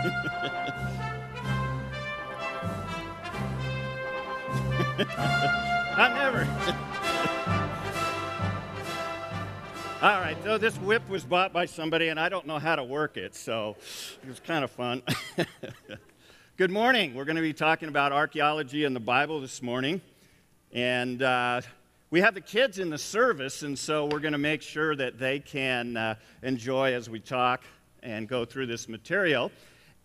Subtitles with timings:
[0.02, 0.06] I
[6.14, 6.48] never.
[10.02, 12.84] All right, so this whip was bought by somebody, and I don't know how to
[12.84, 13.76] work it, so
[14.22, 15.02] it was kind of fun.
[16.56, 17.14] Good morning.
[17.14, 20.00] We're going to be talking about archaeology in the Bible this morning.
[20.72, 21.60] And uh,
[22.10, 25.18] we have the kids in the service, and so we're going to make sure that
[25.18, 27.64] they can uh, enjoy as we talk
[28.02, 29.52] and go through this material.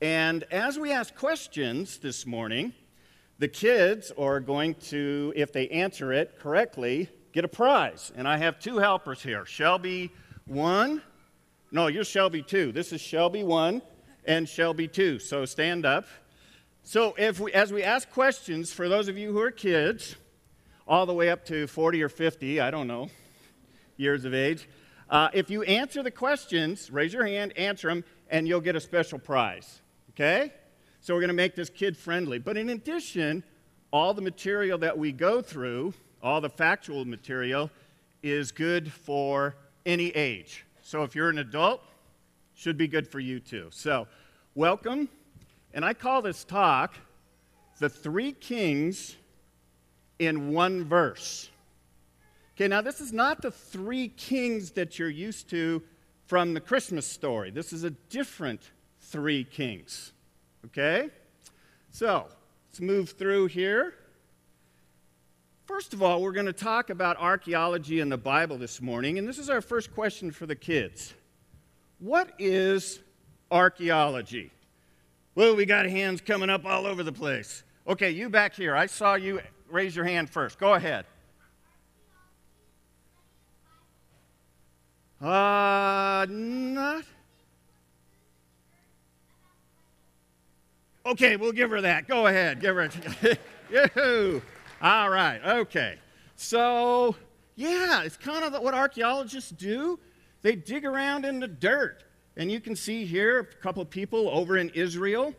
[0.02, 2.74] And as we ask questions this morning,
[3.40, 8.12] the kids are going to, if they answer it correctly, get a prize.
[8.16, 10.12] And I have two helpers here Shelby
[10.46, 11.02] 1.
[11.72, 12.72] No, you're Shelby 2.
[12.74, 13.82] This is Shelby 1
[14.26, 15.20] and Shelby 2.
[15.20, 16.06] So stand up.
[16.84, 20.16] So if we, as we ask questions, for those of you who are kids,
[20.88, 23.10] all the way up to 40 or 50, I don't know,
[23.98, 24.70] years of age,
[25.10, 28.82] uh, if you answer the questions, raise your hand, answer them, and you'll get a
[28.82, 29.82] special prize.
[30.16, 30.54] Okay?
[31.02, 32.40] So we're going to make this kid friendly.
[32.40, 33.44] But in addition,
[33.92, 37.70] all the material that we go through, all the factual material,
[38.24, 40.66] is good for any age.
[40.82, 41.82] So if you're an adult,
[42.56, 43.68] should be good for you too.
[43.72, 44.08] So,
[44.56, 45.10] welcome.
[45.74, 46.96] And I call this talk
[47.80, 49.18] The Three Kings
[50.20, 51.50] in One Verse.
[52.56, 55.84] Okay, now this is not the three kings that you're used to
[56.26, 57.52] from the Christmas story.
[57.52, 58.72] This is a different
[59.06, 60.14] three kings.
[60.66, 61.10] Okay?
[61.92, 62.26] So,
[62.70, 63.94] let's move through here.
[65.66, 69.28] First of all, we're going to talk about archaeology in the Bible this morning, and
[69.28, 71.14] this is our first question for the kids.
[72.00, 73.00] What is
[73.50, 74.52] archaeology?
[75.34, 77.64] Well, we got hands coming up all over the place.
[77.88, 78.76] Okay, you back here.
[78.76, 80.60] I saw you raise your hand first.
[80.60, 81.06] Go ahead.
[85.22, 86.26] Uh,
[91.06, 92.08] Okay, we'll give her that.
[92.08, 92.60] Go ahead.
[92.60, 92.90] Give her
[93.72, 94.42] Yoo-hoo.
[94.82, 95.40] All right.
[95.46, 96.00] Okay.
[96.36, 97.16] So,
[97.56, 100.00] yeah, it's kind of what archaeologists do.
[100.42, 102.04] They dig around in the dirt.
[102.38, 105.34] And you can see here a couple of people over in Israel,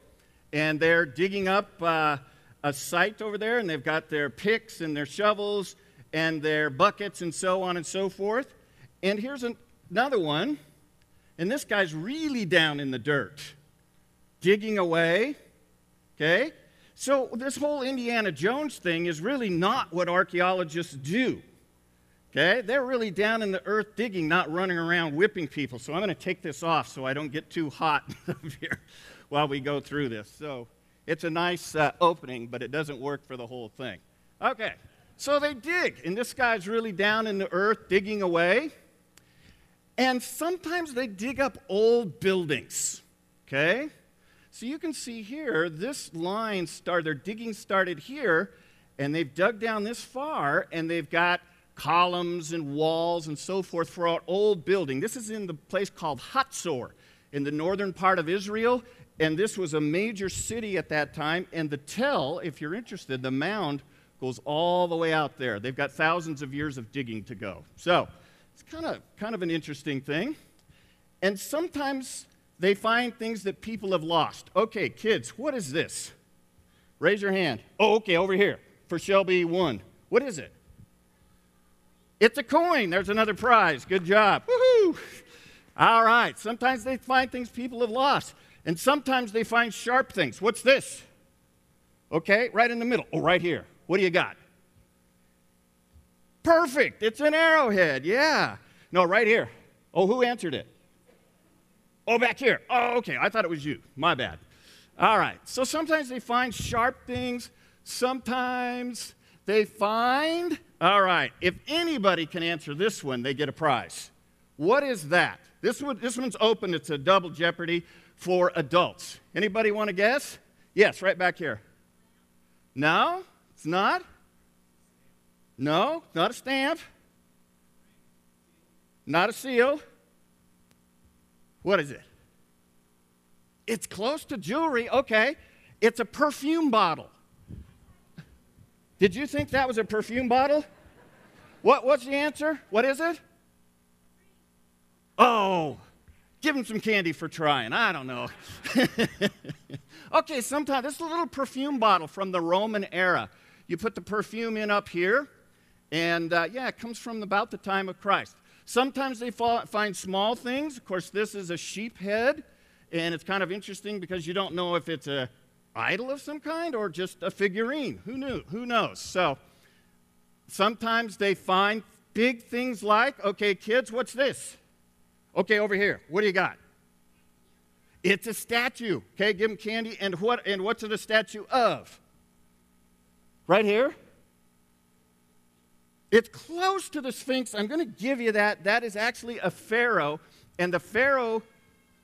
[0.52, 2.18] and they're digging up uh,
[2.62, 5.74] a site over there, and they've got their picks and their shovels
[6.12, 8.54] and their buckets and so on and so forth.
[9.02, 9.56] And here's an,
[9.90, 10.58] another one,
[11.38, 13.54] and this guy's really down in the dirt,
[14.40, 15.34] digging away
[16.16, 16.52] Okay?
[16.94, 21.42] So, this whole Indiana Jones thing is really not what archaeologists do.
[22.30, 22.62] Okay?
[22.62, 25.78] They're really down in the earth digging, not running around whipping people.
[25.78, 28.80] So, I'm going to take this off so I don't get too hot up here
[29.28, 30.32] while we go through this.
[30.38, 30.68] So,
[31.06, 33.98] it's a nice uh, opening, but it doesn't work for the whole thing.
[34.40, 34.72] Okay.
[35.18, 38.70] So, they dig, and this guy's really down in the earth digging away.
[39.98, 43.02] And sometimes they dig up old buildings.
[43.46, 43.90] Okay?
[44.58, 48.54] So you can see here, this line started, their digging started here,
[48.98, 51.42] and they've dug down this far, and they've got
[51.74, 54.98] columns and walls and so forth for an old building.
[54.98, 56.92] This is in the place called Hatzor
[57.32, 58.82] in the northern part of Israel,
[59.20, 61.46] and this was a major city at that time.
[61.52, 63.82] And the tell, if you're interested, the mound
[64.22, 65.60] goes all the way out there.
[65.60, 67.62] They've got thousands of years of digging to go.
[67.76, 68.08] So
[68.54, 70.34] it's kind of kind of an interesting thing.
[71.20, 72.24] And sometimes
[72.58, 74.50] they find things that people have lost.
[74.56, 76.12] Okay, kids, what is this?
[76.98, 77.60] Raise your hand.
[77.78, 78.58] Oh, okay, over here
[78.88, 79.82] for Shelby 1.
[80.08, 80.52] What is it?
[82.18, 82.90] It's a coin.
[82.90, 83.84] There's another prize.
[83.84, 84.44] Good job.
[84.46, 84.96] Woohoo!
[85.76, 86.38] All right.
[86.38, 88.34] Sometimes they find things people have lost,
[88.64, 90.40] and sometimes they find sharp things.
[90.40, 91.02] What's this?
[92.10, 93.04] Okay, right in the middle.
[93.12, 93.66] Oh, right here.
[93.86, 94.36] What do you got?
[96.42, 97.02] Perfect.
[97.02, 98.06] It's an arrowhead.
[98.06, 98.56] Yeah.
[98.92, 99.50] No, right here.
[99.92, 100.66] Oh, who answered it?
[102.06, 102.60] Oh, back here.
[102.70, 103.16] Oh, okay.
[103.20, 103.80] I thought it was you.
[103.96, 104.38] My bad.
[104.98, 105.38] All right.
[105.44, 107.50] So sometimes they find sharp things.
[107.84, 110.58] Sometimes they find.
[110.80, 111.32] All right.
[111.40, 114.10] If anybody can answer this one, they get a prize.
[114.56, 115.40] What is that?
[115.60, 116.74] This, one, this one's open.
[116.74, 117.84] It's a double jeopardy
[118.14, 119.18] for adults.
[119.34, 120.38] Anybody want to guess?
[120.74, 121.60] Yes, right back here.
[122.74, 123.22] No,
[123.54, 124.02] it's not.
[125.58, 126.78] No, not a stamp.
[129.06, 129.80] Not a seal.
[131.66, 132.02] What is it?
[133.66, 134.88] It's close to jewelry.
[134.88, 135.34] Okay.
[135.80, 137.10] It's a perfume bottle.
[139.00, 140.64] Did you think that was a perfume bottle?
[141.62, 142.60] What, what's the answer?
[142.70, 143.18] What is it?
[145.18, 145.78] Oh,
[146.40, 147.72] give him some candy for trying.
[147.72, 148.28] I don't know.
[150.14, 153.28] okay, sometimes this is a little perfume bottle from the Roman era.
[153.66, 155.28] You put the perfume in up here,
[155.90, 158.36] and uh, yeah, it comes from about the time of Christ.
[158.66, 160.76] Sometimes they find small things.
[160.76, 162.42] Of course, this is a sheep head,
[162.92, 165.30] And it's kind of interesting because you don't know if it's a
[165.74, 168.00] idol of some kind or just a figurine.
[168.04, 168.42] Who knew?
[168.48, 168.98] Who knows?
[168.98, 169.38] So
[170.48, 171.82] sometimes they find
[172.14, 174.56] big things like, okay, kids, what's this?
[175.36, 176.00] Okay, over here.
[176.08, 176.56] What do you got?
[178.02, 179.00] It's a statue.
[179.14, 179.96] Okay, give them candy.
[180.00, 182.00] And what and what's it a statue of?
[183.46, 183.94] Right here?
[186.10, 187.54] It's close to the Sphinx.
[187.54, 188.64] I'm going to give you that.
[188.64, 190.20] That is actually a pharaoh.
[190.58, 191.42] And the pharaoh,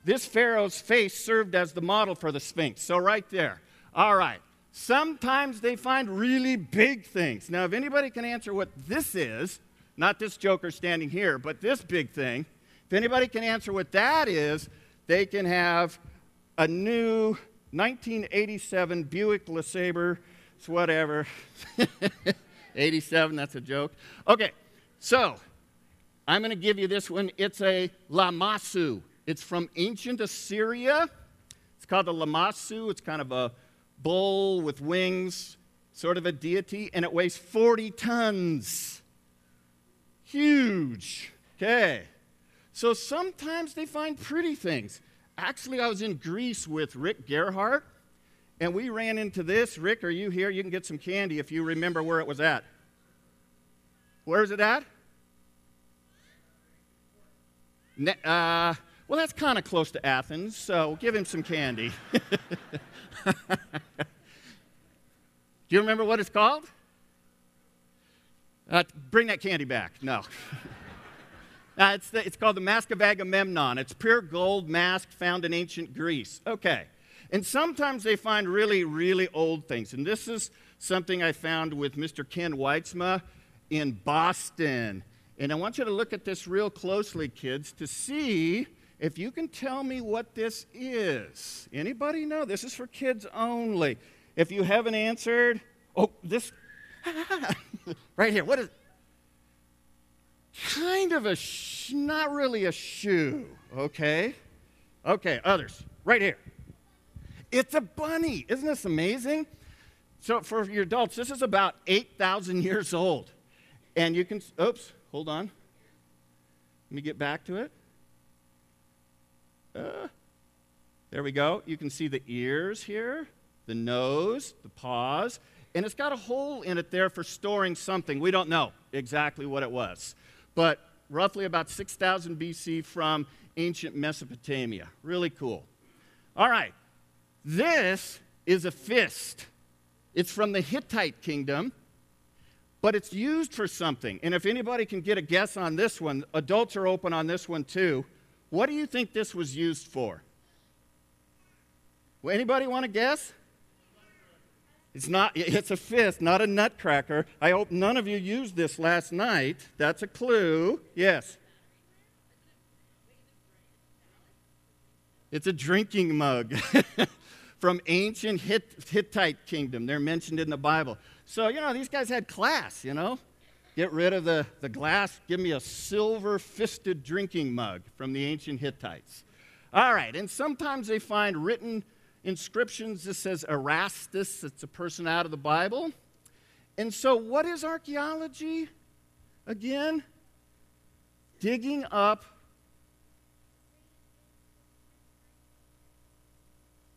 [0.03, 2.81] this pharaoh's face served as the model for the Sphinx.
[2.81, 3.61] So, right there.
[3.95, 4.39] All right.
[4.71, 7.49] Sometimes they find really big things.
[7.49, 9.59] Now, if anybody can answer what this is,
[9.97, 12.45] not this joker standing here, but this big thing,
[12.87, 14.67] if anybody can answer what that is,
[15.07, 15.99] they can have
[16.57, 17.37] a new
[17.71, 20.17] 1987 Buick LeSabre,
[20.57, 21.27] It's whatever.
[22.75, 23.93] 87, that's a joke.
[24.27, 24.51] Okay,
[24.99, 25.35] so
[26.27, 27.31] I'm going to give you this one.
[27.37, 29.01] It's a Lamassu.
[29.25, 31.07] It's from ancient Assyria.
[31.77, 32.89] It's called the Lamassu.
[32.89, 33.51] It's kind of a
[34.01, 35.57] bull with wings,
[35.93, 39.01] sort of a deity, and it weighs 40 tons.
[40.23, 41.31] Huge.
[41.57, 42.03] Okay.
[42.71, 45.01] So sometimes they find pretty things.
[45.37, 47.85] Actually, I was in Greece with Rick Gerhardt,
[48.63, 49.77] and we ran into this.
[49.77, 50.49] Rick, are you here?
[50.49, 52.63] You can get some candy if you remember where it was at.
[54.23, 54.85] Where is it at?
[57.97, 58.73] Ne- uh,
[59.09, 61.91] well, that's kind of close to Athens, so give him some candy.
[63.25, 63.35] Do
[65.67, 66.63] you remember what it's called?
[68.71, 69.95] Uh, bring that candy back.
[70.01, 70.21] No.
[71.77, 73.77] uh, it's, the, it's called the Mask of Agamemnon.
[73.77, 76.39] It's pure gold mask found in ancient Greece.
[76.47, 76.85] Okay.
[77.33, 79.93] And sometimes they find really, really old things.
[79.93, 82.27] And this is something I found with Mr.
[82.27, 83.23] Ken Weitzma
[83.71, 85.03] in Boston.
[85.39, 88.67] And I want you to look at this real closely, kids, to see
[88.99, 91.67] if you can tell me what this is.
[91.73, 92.45] Anybody know?
[92.45, 93.97] This is for kids only.
[94.35, 95.59] If you haven't answered,
[95.95, 96.51] oh, this
[98.15, 98.45] right here.
[98.45, 98.69] What is
[100.75, 104.35] kind of a sh- not really a shoe, okay?
[105.03, 105.83] Okay, others.
[106.05, 106.37] Right here.
[107.53, 108.45] It's a bunny.
[108.49, 109.45] Isn't this amazing?
[110.21, 113.31] So for your adults, this is about 8,000 years old.
[113.95, 115.51] And you can, oops, hold on.
[116.89, 117.71] Let me get back to it.
[119.75, 120.07] Uh,
[121.11, 121.61] there we go.
[121.67, 123.27] You can see the ears here,
[123.67, 125.39] the nose, the paws,
[125.75, 128.19] and it's got a hole in it there for storing something.
[128.19, 130.15] We don't know exactly what it was,
[130.55, 130.79] but
[131.09, 133.27] roughly about 6,000 BC from
[133.57, 134.89] ancient Mesopotamia.
[135.03, 135.65] Really cool.
[136.35, 136.73] All right,
[137.43, 139.47] this is a fist.
[140.13, 141.71] It's from the Hittite kingdom,
[142.81, 144.19] but it's used for something.
[144.23, 147.49] And if anybody can get a guess on this one, adults are open on this
[147.49, 148.05] one too.
[148.49, 150.21] What do you think this was used for?
[152.29, 153.33] Anybody want to guess?
[154.93, 157.25] It's not it's a fist, not a nutcracker.
[157.41, 159.57] I hope none of you used this last night.
[159.77, 160.79] That's a clue.
[160.93, 161.37] Yes.
[165.31, 166.53] It's a drinking mug
[167.63, 169.85] from ancient Hittite kingdom.
[169.85, 170.97] They're mentioned in the Bible.
[171.25, 173.19] So, you know, these guys had class, you know.
[173.77, 175.17] Get rid of the, the glass.
[175.29, 179.23] Give me a silver fisted drinking mug from the ancient Hittites.
[179.73, 181.85] All right, and sometimes they find written
[182.25, 183.05] inscriptions.
[183.05, 185.93] This says Erastus, it's a person out of the Bible.
[186.77, 188.67] And so, what is archaeology?
[189.47, 190.03] Again,
[191.39, 192.25] digging up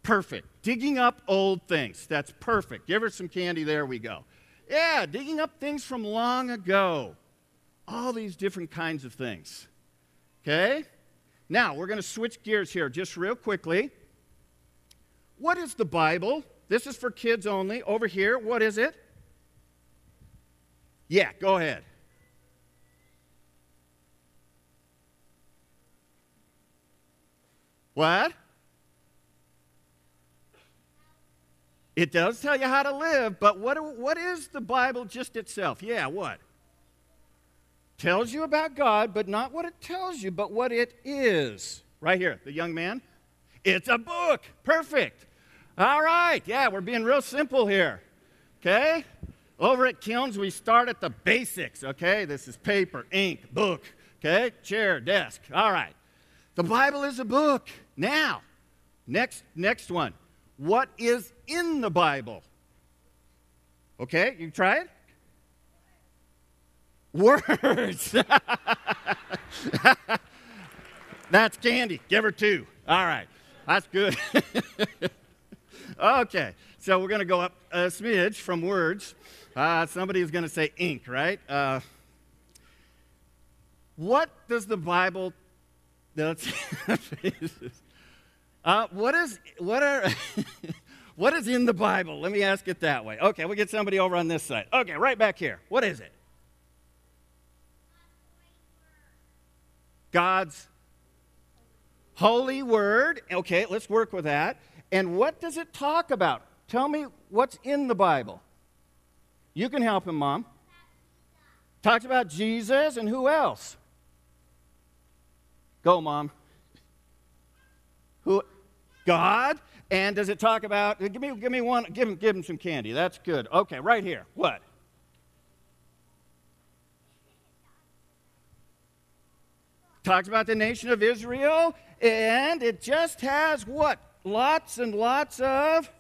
[0.03, 0.56] perfect.
[0.67, 2.09] Digging up old things.
[2.09, 2.89] That's perfect.
[2.89, 3.63] Give her some candy.
[3.63, 4.25] There we go.
[4.69, 7.15] Yeah, digging up things from long ago.
[7.87, 9.69] All these different kinds of things.
[10.43, 10.83] Okay?
[11.49, 13.93] Now, we're going to switch gears here just real quickly.
[15.39, 16.43] What is the Bible?
[16.67, 17.85] This is for kids only.
[17.85, 18.97] Over here, what is it?
[21.07, 21.85] Yeah, go ahead.
[27.95, 28.33] What?
[31.97, 35.83] It does tell you how to live, but what, what is the Bible just itself?
[35.83, 36.39] Yeah, what?
[37.97, 41.83] Tells you about God, but not what it tells you, but what it is.
[42.03, 43.01] Right here, the young man.
[43.65, 44.43] It's a book.
[44.63, 45.25] Perfect.
[45.79, 46.43] All right.
[46.45, 48.03] Yeah, we're being real simple here.
[48.61, 49.05] Okay?
[49.59, 51.83] Over at Kilns, we start at the basics.
[51.83, 52.27] Okay?
[52.27, 53.83] This is paper, ink, book.
[54.21, 54.53] Okay?
[54.63, 55.41] Chair, desk.
[55.55, 55.95] All right.
[56.57, 57.69] The Bible is a book.
[57.97, 58.43] Now,
[59.07, 60.13] next, next one
[60.59, 62.43] what is in the Bible.
[63.99, 64.91] Okay, you try it?
[67.13, 68.15] Words.
[71.31, 72.01] That's candy.
[72.09, 72.67] Give her two.
[72.87, 73.27] All right.
[73.67, 74.17] That's good.
[75.99, 79.15] okay, so we're going to go up a smidge from words.
[79.57, 81.41] Uh, somebody is going to say ink, right?
[81.49, 81.81] Uh,
[83.97, 85.33] what does the Bible?
[88.65, 90.11] Uh, what is what are
[91.17, 92.21] what is in the Bible?
[92.21, 93.19] Let me ask it that way.
[93.19, 94.67] Okay, we'll get somebody over on this side.
[94.73, 95.61] Okay, right back here.
[95.69, 96.13] What is it?
[100.13, 100.69] God's
[102.15, 103.23] holy word.
[103.31, 104.59] Okay, let's work with that.
[104.93, 106.43] And what does it talk about?
[106.69, 108.43] Tell me what's in the Bible.
[109.55, 110.45] You can help him, Mom.
[111.83, 113.77] Talks about Jesus and who else?
[115.83, 116.31] Go, Mom.
[118.25, 118.43] Who?
[119.07, 119.59] God.
[119.91, 121.01] And does it talk about?
[121.01, 121.85] Uh, give me, give me one.
[121.93, 122.93] Give him, give him some candy.
[122.93, 123.47] That's good.
[123.53, 124.27] Okay, right here.
[124.35, 124.61] What?
[130.07, 133.99] talks about the nation of Israel, and it just has what?
[134.23, 135.91] Lots and lots of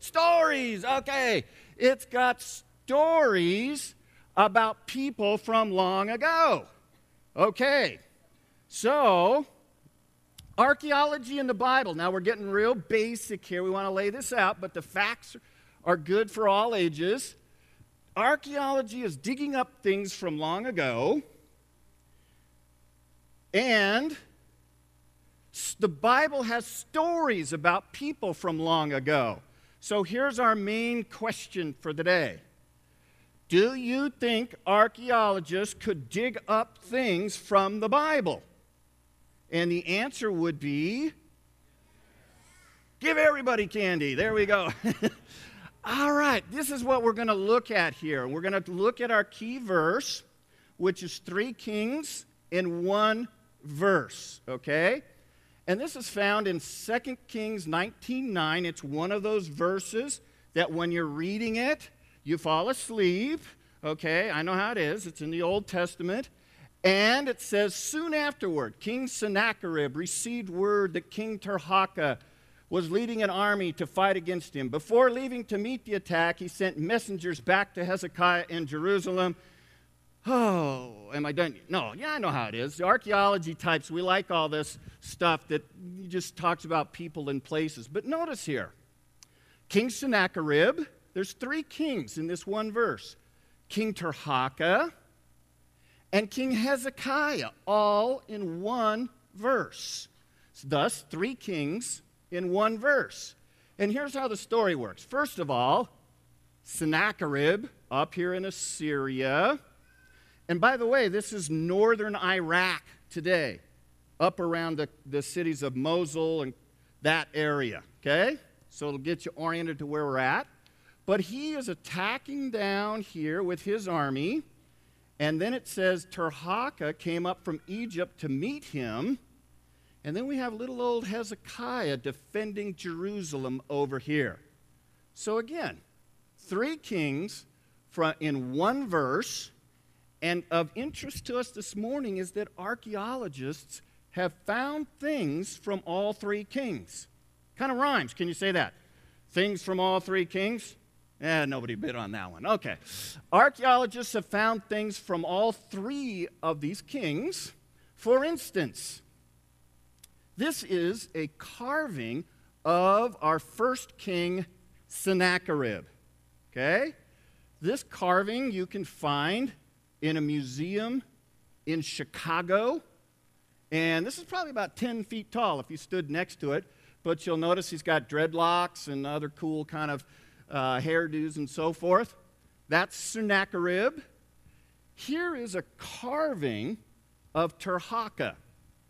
[0.00, 0.84] stories.
[0.84, 1.44] Okay,
[1.76, 3.94] it's got stories
[4.36, 6.66] about people from long ago.
[7.36, 8.00] Okay,
[8.66, 9.46] so
[10.58, 11.94] archaeology in the Bible.
[11.94, 13.62] Now we're getting real basic here.
[13.62, 15.36] We want to lay this out, but the facts
[15.84, 17.34] are good for all ages.
[18.16, 21.22] Archaeology is digging up things from long ago
[23.54, 24.16] and
[25.78, 29.42] the Bible has stories about people from long ago.
[29.80, 32.40] So here's our main question for the day
[33.48, 38.42] Do you think archaeologists could dig up things from the Bible?
[39.52, 41.12] And the answer would be
[43.00, 44.14] give everybody candy.
[44.14, 44.70] There we go.
[45.84, 48.26] All right, this is what we're going to look at here.
[48.26, 50.22] We're going to look at our key verse,
[50.78, 53.28] which is 3 Kings in 1
[53.64, 55.02] verse, okay?
[55.66, 58.64] And this is found in 2 Kings 19:9.
[58.64, 60.20] It's one of those verses
[60.54, 61.90] that when you're reading it,
[62.24, 63.40] you fall asleep,
[63.84, 64.30] okay?
[64.30, 65.06] I know how it is.
[65.06, 66.30] It's in the Old Testament.
[66.84, 72.18] And it says, soon afterward, King Sennacherib received word that King Tirhakah
[72.68, 74.68] was leading an army to fight against him.
[74.68, 79.36] Before leaving to meet the attack, he sent messengers back to Hezekiah in Jerusalem
[80.26, 81.56] Oh, am I done?
[81.68, 82.76] No, yeah, I know how it is.
[82.76, 85.64] The archaeology types, we like all this stuff that
[86.08, 87.88] just talks about people and places.
[87.88, 88.72] But notice here
[89.68, 90.82] King Sennacherib,
[91.14, 93.16] there's three kings in this one verse
[93.68, 94.92] King Tirhakah
[96.12, 100.08] and King Hezekiah, all in one verse.
[100.64, 103.34] Thus, three kings in one verse.
[103.78, 105.02] And here's how the story works.
[105.02, 105.88] First of all,
[106.62, 109.58] Sennacherib, up here in Assyria,
[110.48, 113.60] and by the way, this is northern Iraq today,
[114.20, 116.52] up around the, the cities of Mosul and
[117.02, 118.36] that area, okay?
[118.68, 120.46] So it'll get you oriented to where we're at.
[121.04, 124.42] But he is attacking down here with his army.
[125.18, 129.18] And then it says Tirhakah came up from Egypt to meet him.
[130.04, 134.40] And then we have little old Hezekiah defending Jerusalem over here.
[135.14, 135.80] So again,
[136.38, 137.46] three kings
[138.20, 139.50] in one verse
[140.22, 146.12] and of interest to us this morning is that archaeologists have found things from all
[146.12, 147.08] three kings.
[147.56, 148.14] Kind of rhymes.
[148.14, 148.74] Can you say that?
[149.30, 150.76] Things from all three kings?
[151.22, 152.44] Eh, nobody bid on that one.
[152.44, 152.76] Okay.
[153.32, 157.52] Archaeologists have found things from all three of these kings.
[157.94, 159.02] For instance,
[160.36, 162.24] this is a carving
[162.64, 164.46] of our first king,
[164.88, 165.84] Sennacherib.
[166.50, 166.94] Okay?
[167.60, 169.52] This carving you can find
[170.00, 171.04] in a museum
[171.66, 172.82] in Chicago.
[173.70, 176.64] And this is probably about 10 feet tall if you stood next to it.
[177.04, 180.04] But you'll notice he's got dreadlocks and other cool kind of
[180.52, 182.14] uh, hairdos and so forth.
[182.68, 183.98] That's Sennacherib.
[184.94, 186.78] Here is a carving
[187.34, 188.36] of Tirhakah.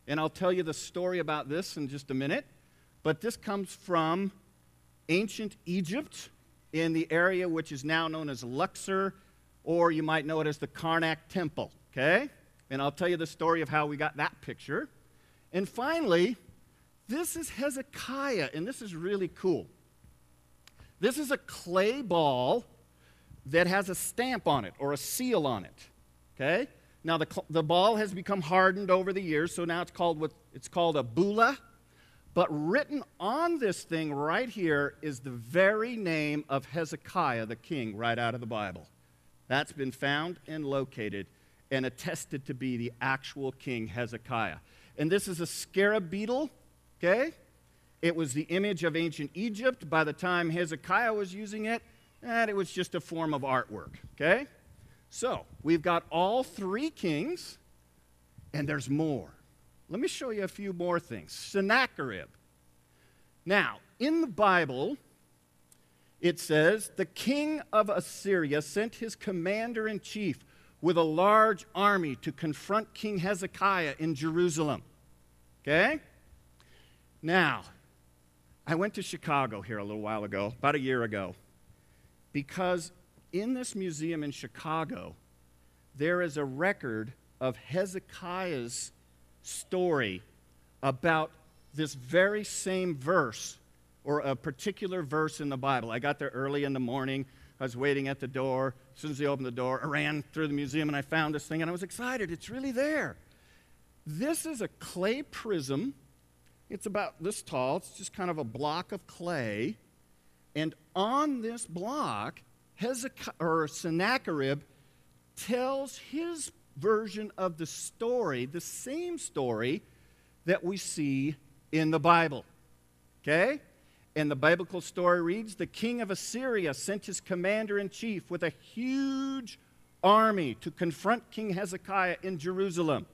[0.07, 2.45] And I'll tell you the story about this in just a minute.
[3.03, 4.33] But this comes from
[5.09, 6.29] ancient Egypt
[6.73, 9.15] in the area which is now known as Luxor
[9.65, 12.29] or you might know it as the Karnak Temple, okay?
[12.71, 14.89] And I'll tell you the story of how we got that picture.
[15.53, 16.37] And finally,
[17.09, 19.67] this is Hezekiah, and this is really cool.
[21.03, 22.65] This is a clay ball
[23.47, 25.89] that has a stamp on it or a seal on it,
[26.37, 26.69] okay?
[27.03, 30.31] Now, the, the ball has become hardened over the years, so now it's called, what,
[30.55, 31.59] it's called a bulla.
[32.35, 37.97] But written on this thing right here is the very name of Hezekiah, the king,
[37.97, 38.87] right out of the Bible.
[39.49, 41.27] That's been found and located
[41.73, 44.59] and attested to be the actual king Hezekiah.
[44.97, 46.49] And this is a scarab beetle,
[47.03, 47.33] okay?
[48.03, 49.89] It was the image of ancient Egypt.
[49.89, 51.83] By the time Hezekiah was using it,
[52.23, 53.95] and it was just a form of artwork.
[54.15, 54.47] Okay?
[55.09, 57.59] So, we've got all three kings,
[58.53, 59.31] and there's more.
[59.89, 61.33] Let me show you a few more things.
[61.33, 62.29] Sennacherib.
[63.45, 64.97] Now, in the Bible,
[66.21, 70.45] it says, The king of Assyria sent his commander in chief
[70.81, 74.83] with a large army to confront King Hezekiah in Jerusalem.
[75.63, 76.01] Okay?
[77.21, 77.63] Now,
[78.67, 81.35] I went to Chicago here a little while ago, about a year ago,
[82.33, 82.93] because
[83.33, 85.17] in this museum in Chicago,
[85.97, 88.93] there is a record of Hezekiah's
[89.43, 90.23] story
[90.83, 91.31] about
[91.75, 93.59] this very same verse
[94.05, 95.91] or a particular verse in the Bible.
[95.91, 97.27] I got there early in the morning.
[97.61, 98.75] I was waiting at the door.
[98.95, 101.35] As soon as they opened the door, I ran through the museum and I found
[101.35, 102.31] this thing and I was excited.
[102.31, 103.17] It's really there.
[104.07, 105.95] This is a clay prism.
[106.73, 107.77] It's about this tall.
[107.77, 109.77] It's just kind of a block of clay.
[110.57, 112.41] And on this block,
[112.77, 114.63] Hezekiah, or Sennacherib
[115.37, 119.83] tells his version of the story, the same story
[120.47, 121.37] that we see
[121.73, 122.43] in the Bible.
[123.23, 123.61] Okay?
[124.17, 128.43] And the biblical story reads The king of Assyria sent his commander in chief with
[128.43, 129.59] a huge
[130.03, 133.05] army to confront King Hezekiah in Jerusalem.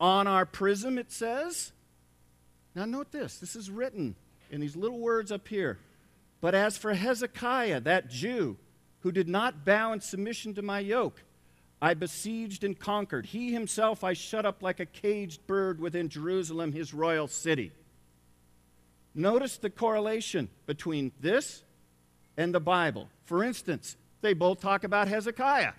[0.00, 1.72] On our prism, it says,
[2.74, 4.14] now note this, this is written
[4.50, 5.78] in these little words up here.
[6.40, 8.56] But as for Hezekiah, that Jew
[9.00, 11.22] who did not bow in submission to my yoke,
[11.80, 13.26] I besieged and conquered.
[13.26, 17.72] He himself I shut up like a caged bird within Jerusalem, his royal city.
[19.14, 21.62] Notice the correlation between this
[22.36, 23.08] and the Bible.
[23.24, 25.72] For instance, they both talk about Hezekiah.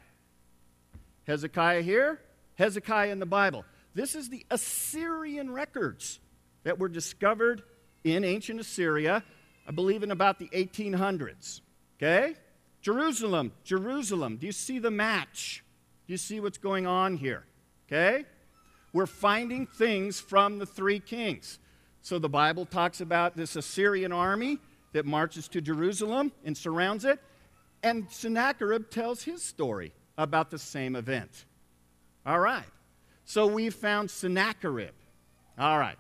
[1.26, 2.22] Hezekiah here,
[2.56, 3.66] Hezekiah in the Bible.
[3.94, 6.20] This is the Assyrian records
[6.64, 7.64] that were discovered
[8.04, 9.24] in ancient Assyria,
[9.68, 11.62] I believe in about the 1800s.
[11.98, 12.36] Okay?
[12.82, 14.38] Jerusalem, Jerusalem.
[14.38, 15.64] Do you see the match?
[16.08, 17.46] Do you see what's going on here?
[17.88, 18.26] Okay?
[18.94, 21.60] We're finding things from the three kings.
[22.02, 24.58] So the Bible talks about this Assyrian army
[24.94, 27.20] that marches to Jerusalem and surrounds it.
[27.84, 31.46] And Sennacherib tells his story about the same event.
[32.26, 32.66] All right.
[33.26, 34.94] So we found Sennacherib.
[35.58, 35.98] All right.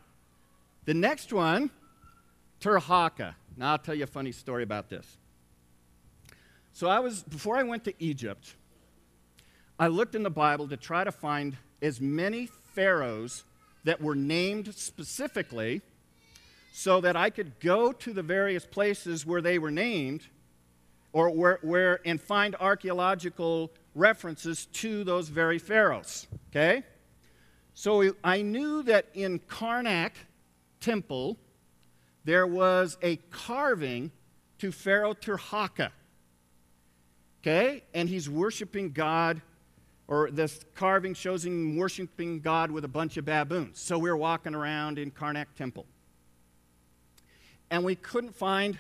[0.85, 1.69] The next one,
[2.61, 3.35] Tirhakah.
[3.57, 5.17] Now I'll tell you a funny story about this.
[6.73, 8.55] So I was, before I went to Egypt,
[9.77, 13.43] I looked in the Bible to try to find as many pharaohs
[13.83, 15.81] that were named specifically
[16.71, 20.27] so that I could go to the various places where they were named
[21.11, 26.27] or where, where and find archaeological references to those very pharaohs.
[26.49, 26.83] Okay?
[27.73, 30.11] So I knew that in Karnak
[30.79, 31.37] temple
[32.25, 34.11] there was a carving
[34.59, 35.91] to Pharaoh Tirhakah.
[37.41, 37.83] Okay?
[37.93, 39.41] And he's worshiping God
[40.07, 43.79] or this carving shows him worshiping God with a bunch of baboons.
[43.79, 45.85] So we we're walking around in Karnak Temple.
[47.69, 48.79] And we couldn't find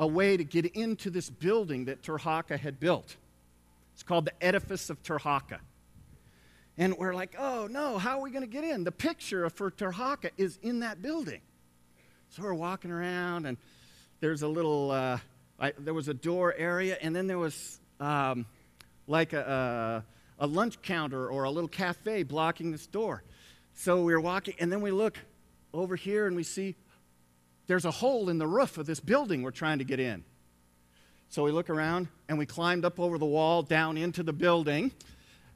[0.00, 3.16] a way to get into this building that Tirhakah had built.
[3.94, 5.60] It's called the Edifice of Tirhakah.
[6.78, 8.84] And we're like, oh no, how are we going to get in?
[8.84, 11.42] The picture of for Tirhakah is in that building.
[12.30, 13.58] So we're walking around, and
[14.20, 15.18] there's a little, uh,
[15.58, 18.46] I, there was a door area, and then there was um,
[19.06, 23.22] like a, a a lunch counter or a little cafe blocking this door.
[23.74, 25.18] So we are walking, and then we look
[25.74, 26.76] over here and we see
[27.66, 30.24] there's a hole in the roof of this building we're trying to get in.
[31.28, 34.92] So we look around and we climbed up over the wall down into the building.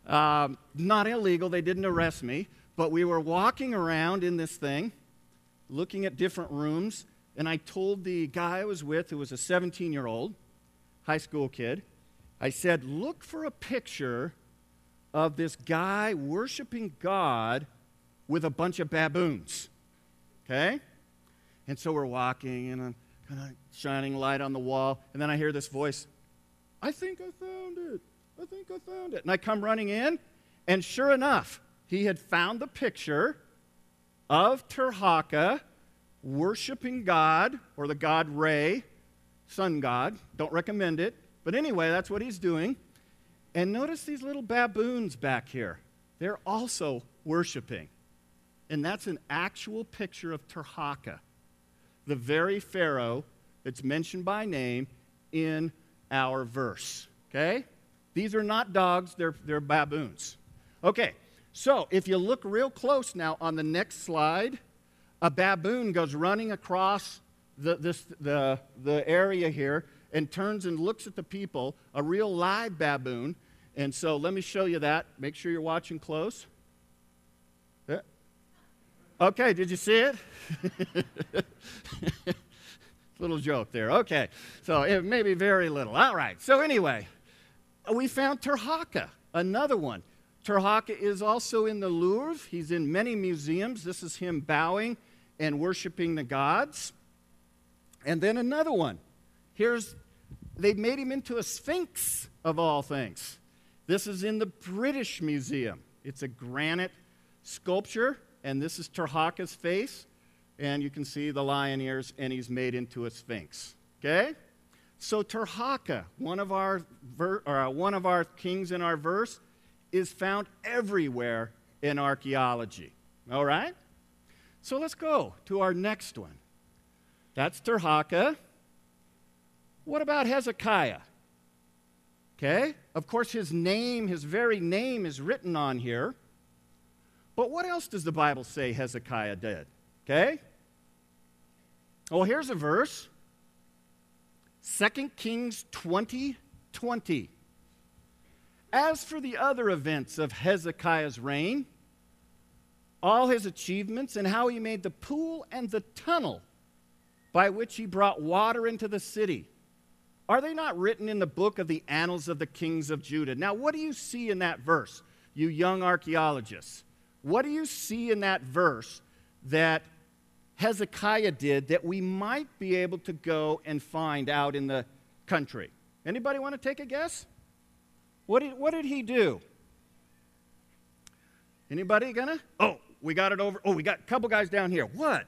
[0.07, 4.93] Um, not illegal, they didn't arrest me, but we were walking around in this thing,
[5.69, 9.37] looking at different rooms, and I told the guy I was with, who was a
[9.37, 10.35] 17 year old
[11.03, 11.83] high school kid,
[12.41, 14.35] I said, Look for a picture
[15.15, 17.67] of this guy worshiping God
[18.29, 19.69] with a bunch of baboons.
[20.45, 20.81] Okay?
[21.69, 22.95] And so we're walking and I'm
[23.29, 25.01] kind of shining light on the wall.
[25.13, 26.07] And then I hear this voice
[26.85, 28.01] I think I found it.
[28.43, 29.23] I think I found it.
[29.23, 30.19] And I come running in,
[30.67, 33.37] and sure enough, he had found the picture
[34.29, 35.61] of Tirhakah
[36.23, 38.83] worshiping God, or the god Re,
[39.47, 40.19] sun god.
[40.37, 41.15] Don't recommend it.
[41.45, 42.77] But anyway, that's what he's doing.
[43.55, 45.79] And notice these little baboons back here.
[46.19, 47.89] They're also worshiping.
[48.71, 51.19] And that's an actual picture of Tirhakah,
[52.07, 53.25] the very Pharaoh
[53.65, 54.87] that's mentioned by name
[55.31, 55.73] in
[56.11, 57.07] our verse.
[57.29, 57.67] Okay?
[58.15, 60.37] These are not dogs, they're, they're baboons.
[60.85, 61.13] Okay,
[61.53, 64.59] so if you look real close now on the next slide,
[65.21, 67.21] a baboon goes running across
[67.57, 72.35] the, this, the, the area here and turns and looks at the people, a real
[72.35, 73.37] live baboon.
[73.77, 75.07] And so let me show you that.
[75.19, 76.47] Make sure you're watching close.
[77.89, 77.99] Eh?
[79.21, 80.17] Okay, did you see it?
[83.23, 83.91] little joke there.
[83.91, 84.29] Okay,
[84.63, 85.97] so it may be very little.
[85.97, 87.07] All right, so anyway,
[87.91, 90.03] we found Tirhakah, another one.
[90.45, 92.47] Tirhakah is also in the Louvre.
[92.51, 93.85] He's in many museums.
[93.85, 94.97] This is him bowing
[95.39, 96.93] and worshiping the gods.
[98.05, 98.99] And then another one.
[99.55, 99.95] Here's,
[100.57, 103.39] they've made him into a sphinx of all things.
[103.87, 105.83] This is in the British Museum.
[106.05, 106.93] It's a granite
[107.43, 110.07] sculpture, and this is Tirhakah's face.
[110.59, 113.75] And you can see the lion ears, and he's made into a sphinx.
[114.01, 114.35] Okay?
[114.99, 116.83] So Tirhakah, one of our,
[117.23, 119.41] ver- or, uh, one of our kings in our verse,
[119.93, 122.93] is found everywhere in archaeology.
[123.31, 123.75] All right?
[124.63, 126.39] So let's go to our next one.
[127.35, 128.37] That's Tirhakah.
[129.85, 131.01] What about Hezekiah?
[132.39, 132.75] Okay?
[132.95, 136.15] Of course, his name, his very name, is written on here.
[137.37, 139.67] But what else does the Bible say Hezekiah did?
[140.05, 140.39] Okay?
[142.11, 143.09] Well, here's a verse
[144.79, 146.37] 2 Kings 20
[146.73, 147.31] 20.
[148.73, 151.67] As for the other events of Hezekiah's reign,
[153.03, 156.41] all his achievements, and how he made the pool and the tunnel
[157.33, 159.49] by which he brought water into the city,
[160.29, 163.35] are they not written in the book of the annals of the kings of Judah?
[163.35, 165.03] Now, what do you see in that verse,
[165.35, 166.85] you young archaeologists?
[167.23, 169.03] What do you see in that verse
[169.47, 169.83] that
[170.57, 174.87] Hezekiah did that we might be able to go and find out in the
[175.27, 175.71] country?
[176.05, 177.27] Anybody want to take a guess?
[178.27, 179.41] What did, what did he do?
[181.71, 182.39] Anybody gonna?
[182.61, 183.61] Oh, we got it over.
[183.65, 184.87] Oh, we got a couple guys down here.
[184.87, 185.27] What?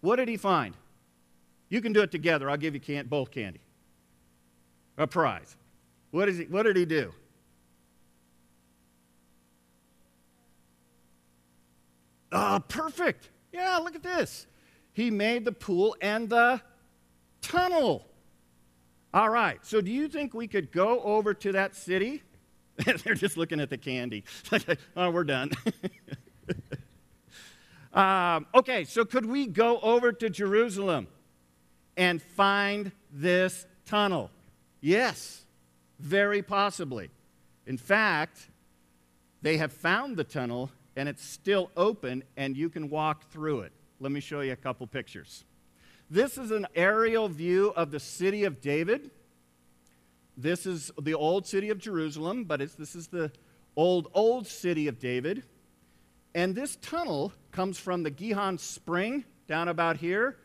[0.00, 0.74] What did he find?
[1.68, 2.50] You can do it together.
[2.50, 3.60] I'll give you can- both candy.
[4.98, 5.56] A prize.
[6.10, 7.12] What, is he, what did he do?
[12.32, 13.30] Ah, oh, perfect.
[13.52, 14.46] Yeah, look at this.
[14.92, 16.60] He made the pool and the
[17.42, 18.06] tunnel.
[19.16, 22.22] All right, so do you think we could go over to that city?
[22.84, 24.24] They're just looking at the candy.
[24.94, 25.52] oh, we're done.
[27.94, 31.06] um, okay, so could we go over to Jerusalem
[31.96, 34.30] and find this tunnel?
[34.82, 35.46] Yes,
[35.98, 37.08] very possibly.
[37.66, 38.50] In fact,
[39.40, 43.72] they have found the tunnel and it's still open and you can walk through it.
[43.98, 45.46] Let me show you a couple pictures.
[46.08, 49.10] This is an aerial view of the city of David.
[50.36, 53.32] This is the old city of Jerusalem, but this is the
[53.74, 55.42] old, old city of David.
[56.32, 60.36] And this tunnel comes from the Gihon Spring down about here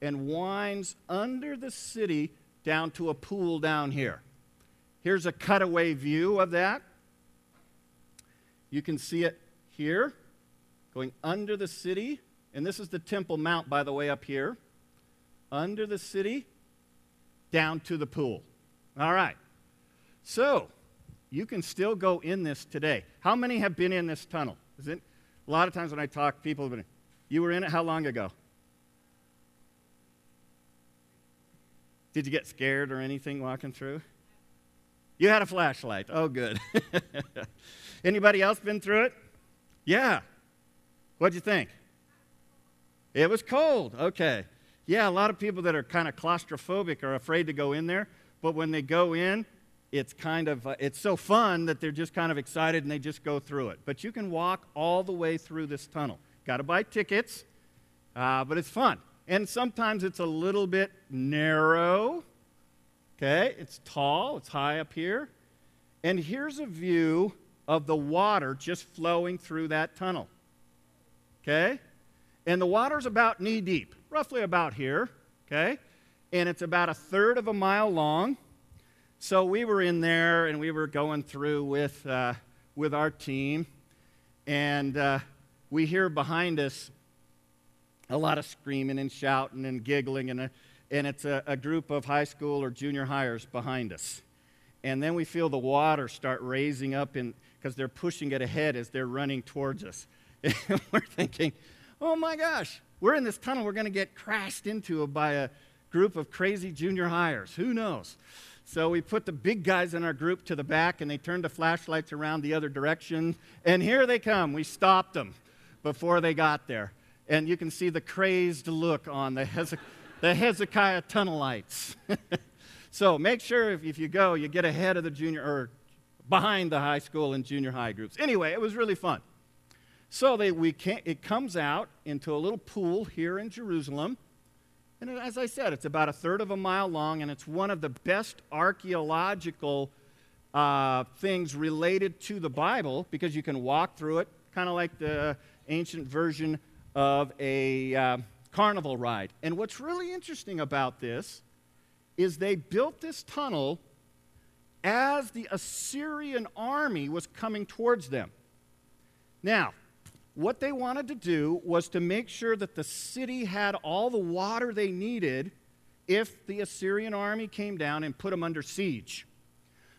[0.00, 4.22] and winds under the city down to a pool down here.
[5.00, 6.82] Here's a cutaway view of that.
[8.70, 10.12] You can see it here
[10.94, 12.20] going under the city.
[12.54, 14.58] And this is the Temple Mount, by the way, up here
[15.50, 16.46] under the city
[17.50, 18.42] down to the pool.
[18.98, 19.36] All right.
[20.22, 20.68] So,
[21.30, 23.04] you can still go in this today.
[23.20, 24.56] How many have been in this tunnel?
[24.78, 25.00] Is it
[25.46, 26.84] a lot of times when I talk, people have been.
[27.28, 28.30] You were in it how long ago?
[32.12, 34.00] Did you get scared or anything walking through?
[35.18, 36.06] You had a flashlight.
[36.10, 36.58] Oh, good.
[38.04, 39.14] Anybody else been through it?
[39.84, 40.20] Yeah.
[41.18, 41.70] What'd you think?
[43.14, 43.94] It was cold.
[43.98, 44.44] Okay.
[44.88, 47.86] Yeah, a lot of people that are kind of claustrophobic are afraid to go in
[47.86, 48.08] there,
[48.40, 49.44] but when they go in,
[49.92, 52.98] it's kind of uh, it's so fun that they're just kind of excited and they
[52.98, 53.80] just go through it.
[53.84, 56.18] But you can walk all the way through this tunnel.
[56.46, 57.44] Got to buy tickets,
[58.16, 58.96] uh, but it's fun.
[59.28, 62.24] And sometimes it's a little bit narrow.
[63.18, 65.28] Okay, it's tall, it's high up here.
[66.02, 67.34] And here's a view
[67.66, 70.28] of the water just flowing through that tunnel.
[71.42, 71.78] Okay?
[72.46, 75.08] And the water's about knee deep roughly about here,
[75.46, 75.78] okay?
[76.32, 78.36] And it's about a third of a mile long.
[79.18, 82.34] So we were in there and we were going through with, uh,
[82.76, 83.66] with our team.
[84.46, 85.18] And uh,
[85.70, 86.90] we hear behind us
[88.08, 90.30] a lot of screaming and shouting and giggling.
[90.30, 90.50] And, a,
[90.90, 94.22] and it's a, a group of high school or junior hires behind us.
[94.84, 98.90] And then we feel the water start raising up because they're pushing it ahead as
[98.90, 100.06] they're running towards us.
[100.92, 101.52] We're thinking,
[102.00, 105.50] oh my gosh, we're in this tunnel we're going to get crashed into by a
[105.90, 107.54] group of crazy junior hires.
[107.54, 108.16] Who knows?
[108.64, 111.44] So we put the big guys in our group to the back and they turned
[111.44, 113.36] the flashlights around the other direction.
[113.64, 114.52] And here they come.
[114.52, 115.34] We stopped them
[115.82, 116.92] before they got there.
[117.28, 119.78] And you can see the crazed look on the,
[120.20, 121.96] the Hezekiah tunnelites.
[122.90, 125.70] so make sure if, if you go, you get ahead of the junior or
[126.28, 128.16] behind the high school and junior high groups.
[128.18, 129.22] Anyway, it was really fun.
[130.10, 134.16] So they, we it comes out into a little pool here in Jerusalem.
[135.00, 137.70] And as I said, it's about a third of a mile long, and it's one
[137.70, 139.90] of the best archaeological
[140.54, 144.98] uh, things related to the Bible because you can walk through it, kind of like
[144.98, 145.36] the
[145.68, 146.58] ancient version
[146.94, 148.18] of a uh,
[148.50, 149.32] carnival ride.
[149.42, 151.42] And what's really interesting about this
[152.16, 153.78] is they built this tunnel
[154.82, 158.30] as the Assyrian army was coming towards them.
[159.42, 159.74] Now,
[160.38, 164.16] what they wanted to do was to make sure that the city had all the
[164.16, 165.50] water they needed
[166.06, 169.26] if the Assyrian army came down and put them under siege.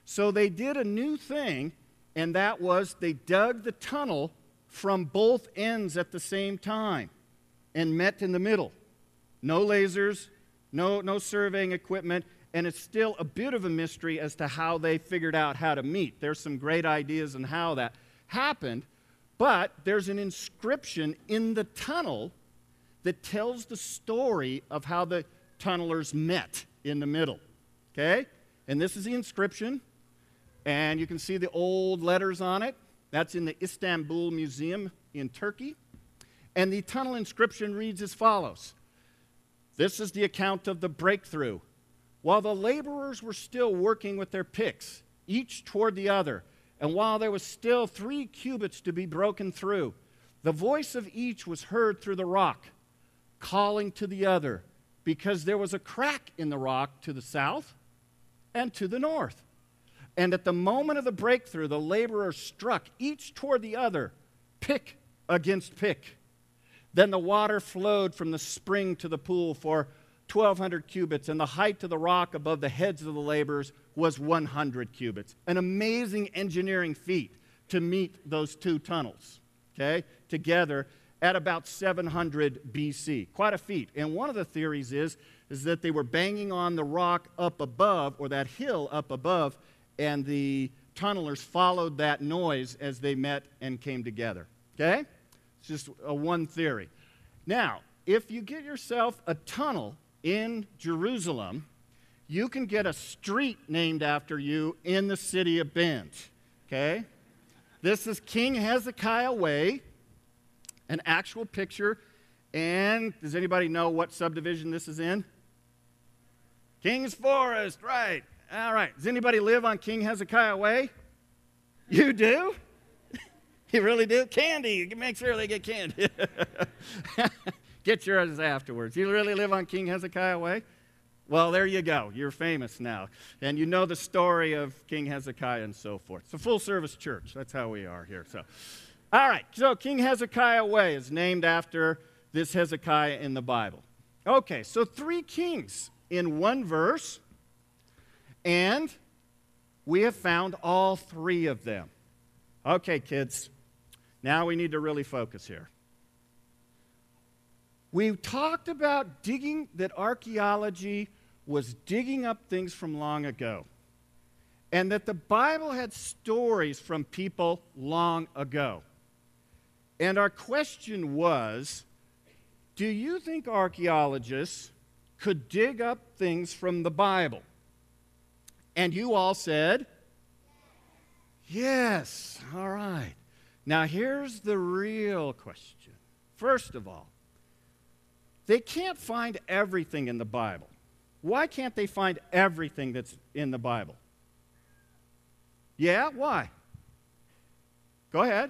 [0.06, 1.74] So they did a new thing,
[2.16, 4.32] and that was they dug the tunnel
[4.70, 7.10] from both ends at the same time
[7.76, 8.72] and met in the middle.
[9.42, 10.30] No lasers,
[10.72, 12.24] no, no surveying equipment,
[12.54, 15.76] and it's still a bit of a mystery as to how they figured out how
[15.76, 16.22] to meet.
[16.22, 17.96] There's some great ideas on how that
[18.28, 18.86] happened,
[19.40, 22.32] but there's an inscription in the tunnel
[23.04, 25.26] that tells the story of how the
[25.58, 27.40] tunnelers met in the middle.
[27.94, 28.28] Okay?
[28.68, 29.82] And this is the inscription.
[30.66, 32.76] And you can see the old letters on it.
[33.12, 35.76] That's in the Istanbul Museum in Turkey.
[36.56, 38.74] And the tunnel inscription reads as follows
[39.78, 41.62] This is the account of the breakthrough.
[42.22, 46.44] While the laborers were still working with their picks, each toward the other,
[46.80, 49.94] and while there was still three cubits to be broken through,
[50.44, 52.68] the voice of each was heard through the rock,
[53.40, 54.64] calling to the other,
[55.04, 57.74] because there was a crack in the rock to the south
[58.54, 59.44] and to the north.
[60.16, 64.14] And at the moment of the breakthrough, the laborers struck each toward the other,
[64.60, 66.18] pick against pick.
[66.94, 69.88] Then the water flowed from the spring to the pool for
[70.32, 74.20] 1,200 cubits, and the height of the rock above the heads of the laborers was
[74.20, 75.36] 100 cubits.
[75.48, 77.36] An amazing engineering feat
[77.70, 79.40] to meet those two tunnels,
[79.76, 80.88] okay, together
[81.22, 83.28] at about 700 BC.
[83.34, 83.90] Quite a feat.
[83.96, 85.18] And one of the theories is,
[85.50, 89.58] is that they were banging on the rock up above, or that hill up above,
[89.98, 94.48] and the tunnelers followed that noise as they met and came together.
[94.76, 95.06] Okay?
[95.60, 96.90] It's just a one theory.
[97.46, 101.66] Now, if you get yourself a tunnel in Jerusalem,
[102.28, 106.12] you can get a street named after you in the city of Bend.
[106.68, 107.04] Okay?
[107.82, 109.82] This is King Hezekiah Way,
[110.90, 111.98] an actual picture.
[112.54, 115.24] And does anybody know what subdivision this is in?
[116.84, 118.24] King's Forest, right.
[118.52, 118.96] All right.
[118.96, 120.90] Does anybody live on King Hezekiah Way?
[121.90, 122.56] You do?
[123.72, 124.26] you really do?
[124.26, 124.92] Candy.
[124.96, 126.10] Make sure they get candy.
[127.84, 128.96] get yours afterwards.
[128.96, 130.64] You really live on King Hezekiah Way?
[131.28, 132.12] Well, there you go.
[132.14, 133.08] You're famous now.
[133.42, 136.24] And you know the story of King Hezekiah and so forth.
[136.26, 137.34] It's a full service church.
[137.36, 138.26] That's how we are here.
[138.32, 138.42] So,
[139.14, 139.46] all right.
[139.52, 142.00] So, King Hezekiah Way is named after
[142.32, 143.84] this Hezekiah in the Bible.
[144.26, 147.20] Okay, so three kings in one verse,
[148.44, 148.94] and
[149.86, 151.90] we have found all three of them.
[152.66, 153.50] Okay, kids,
[154.22, 155.70] now we need to really focus here.
[157.92, 161.10] We talked about digging that archaeology
[161.46, 163.66] was digging up things from long ago.
[164.72, 168.84] And that the Bible had stories from people long ago.
[170.00, 171.84] And our question was
[172.76, 174.72] do you think archaeologists
[175.20, 177.42] could dig up things from the Bible?
[178.76, 179.86] And you all said,
[181.48, 182.40] yes.
[182.56, 183.16] All right.
[183.66, 185.92] Now, here's the real question.
[186.38, 187.10] First of all,
[188.50, 190.68] they can't find everything in the Bible.
[191.22, 193.96] Why can't they find everything that's in the Bible?
[195.78, 196.50] Yeah, why?
[198.12, 198.50] Go ahead.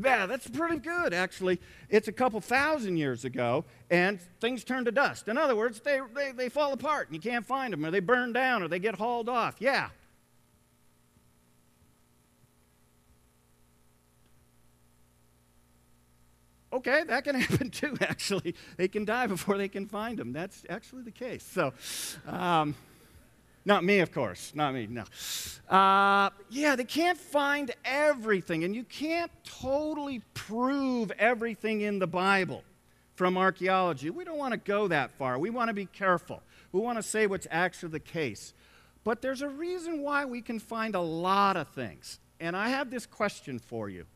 [0.00, 1.58] Yeah, that's pretty good, actually.
[1.88, 5.26] It's a couple thousand years ago, and things turn to dust.
[5.26, 8.00] In other words, they, they, they fall apart, and you can't find them, or they
[8.00, 9.56] burn down, or they get hauled off.
[9.58, 9.88] Yeah,
[16.72, 18.54] Okay, that can happen too, actually.
[18.76, 20.32] They can die before they can find them.
[20.32, 21.42] That's actually the case.
[21.42, 21.72] So,
[22.26, 22.74] um,
[23.68, 24.52] not me, of course.
[24.54, 25.04] Not me, no.
[25.68, 32.64] Uh, yeah, they can't find everything, and you can't totally prove everything in the Bible
[33.14, 34.08] from archaeology.
[34.08, 35.38] We don't want to go that far.
[35.38, 36.42] We want to be careful.
[36.72, 38.54] We want to say what's actually the case.
[39.04, 42.20] But there's a reason why we can find a lot of things.
[42.40, 44.06] And I have this question for you.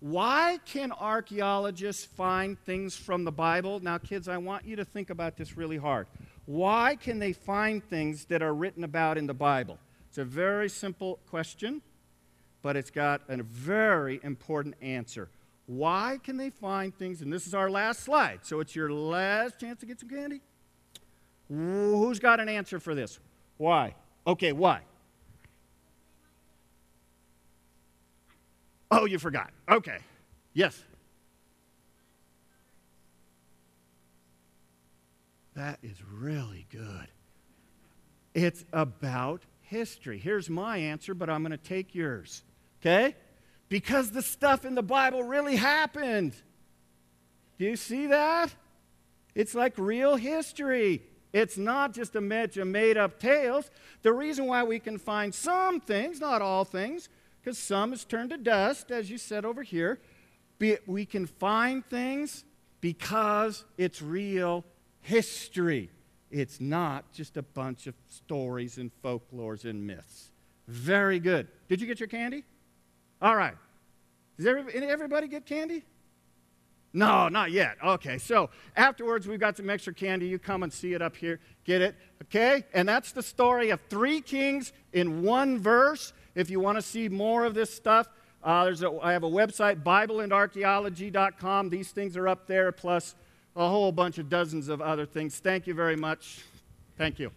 [0.00, 3.80] Why can archaeologists find things from the Bible?
[3.80, 6.08] Now, kids, I want you to think about this really hard.
[6.48, 9.78] Why can they find things that are written about in the Bible?
[10.08, 11.82] It's a very simple question,
[12.62, 15.28] but it's got a very important answer.
[15.66, 17.20] Why can they find things?
[17.20, 20.40] And this is our last slide, so it's your last chance to get some candy.
[21.48, 23.18] Who's got an answer for this?
[23.58, 23.94] Why?
[24.26, 24.80] Okay, why?
[28.90, 29.50] Oh, you forgot.
[29.68, 29.98] Okay.
[30.54, 30.82] Yes.
[35.58, 37.08] That is really good.
[38.32, 40.16] It's about history.
[40.16, 42.44] Here's my answer, but I'm going to take yours.
[42.80, 43.16] Okay?
[43.68, 46.32] Because the stuff in the Bible really happened.
[47.58, 48.54] Do you see that?
[49.34, 51.02] It's like real history.
[51.32, 53.68] It's not just a bunch of made up tales.
[54.02, 57.08] The reason why we can find some things, not all things,
[57.40, 59.98] because some is turned to dust, as you said over here,
[60.86, 62.44] we can find things
[62.80, 64.64] because it's real
[65.08, 65.90] history.
[66.30, 70.30] It's not just a bunch of stories and folklores and myths.
[70.68, 71.48] Very good.
[71.68, 72.44] Did you get your candy?
[73.22, 73.54] All right.
[74.36, 75.84] Does everybody get candy?
[76.92, 77.76] No, not yet.
[77.84, 80.26] Okay, so afterwards we've got some extra candy.
[80.26, 81.40] You come and see it up here.
[81.64, 81.96] Get it?
[82.24, 82.64] Okay?
[82.74, 86.12] And that's the story of three kings in one verse.
[86.34, 88.08] If you want to see more of this stuff,
[88.42, 91.70] uh, there's a, I have a website, BibleandArchaeology.com.
[91.70, 93.14] These things are up there, plus
[93.58, 95.40] a whole bunch of dozens of other things.
[95.40, 96.44] Thank you very much.
[96.96, 97.32] Thank you.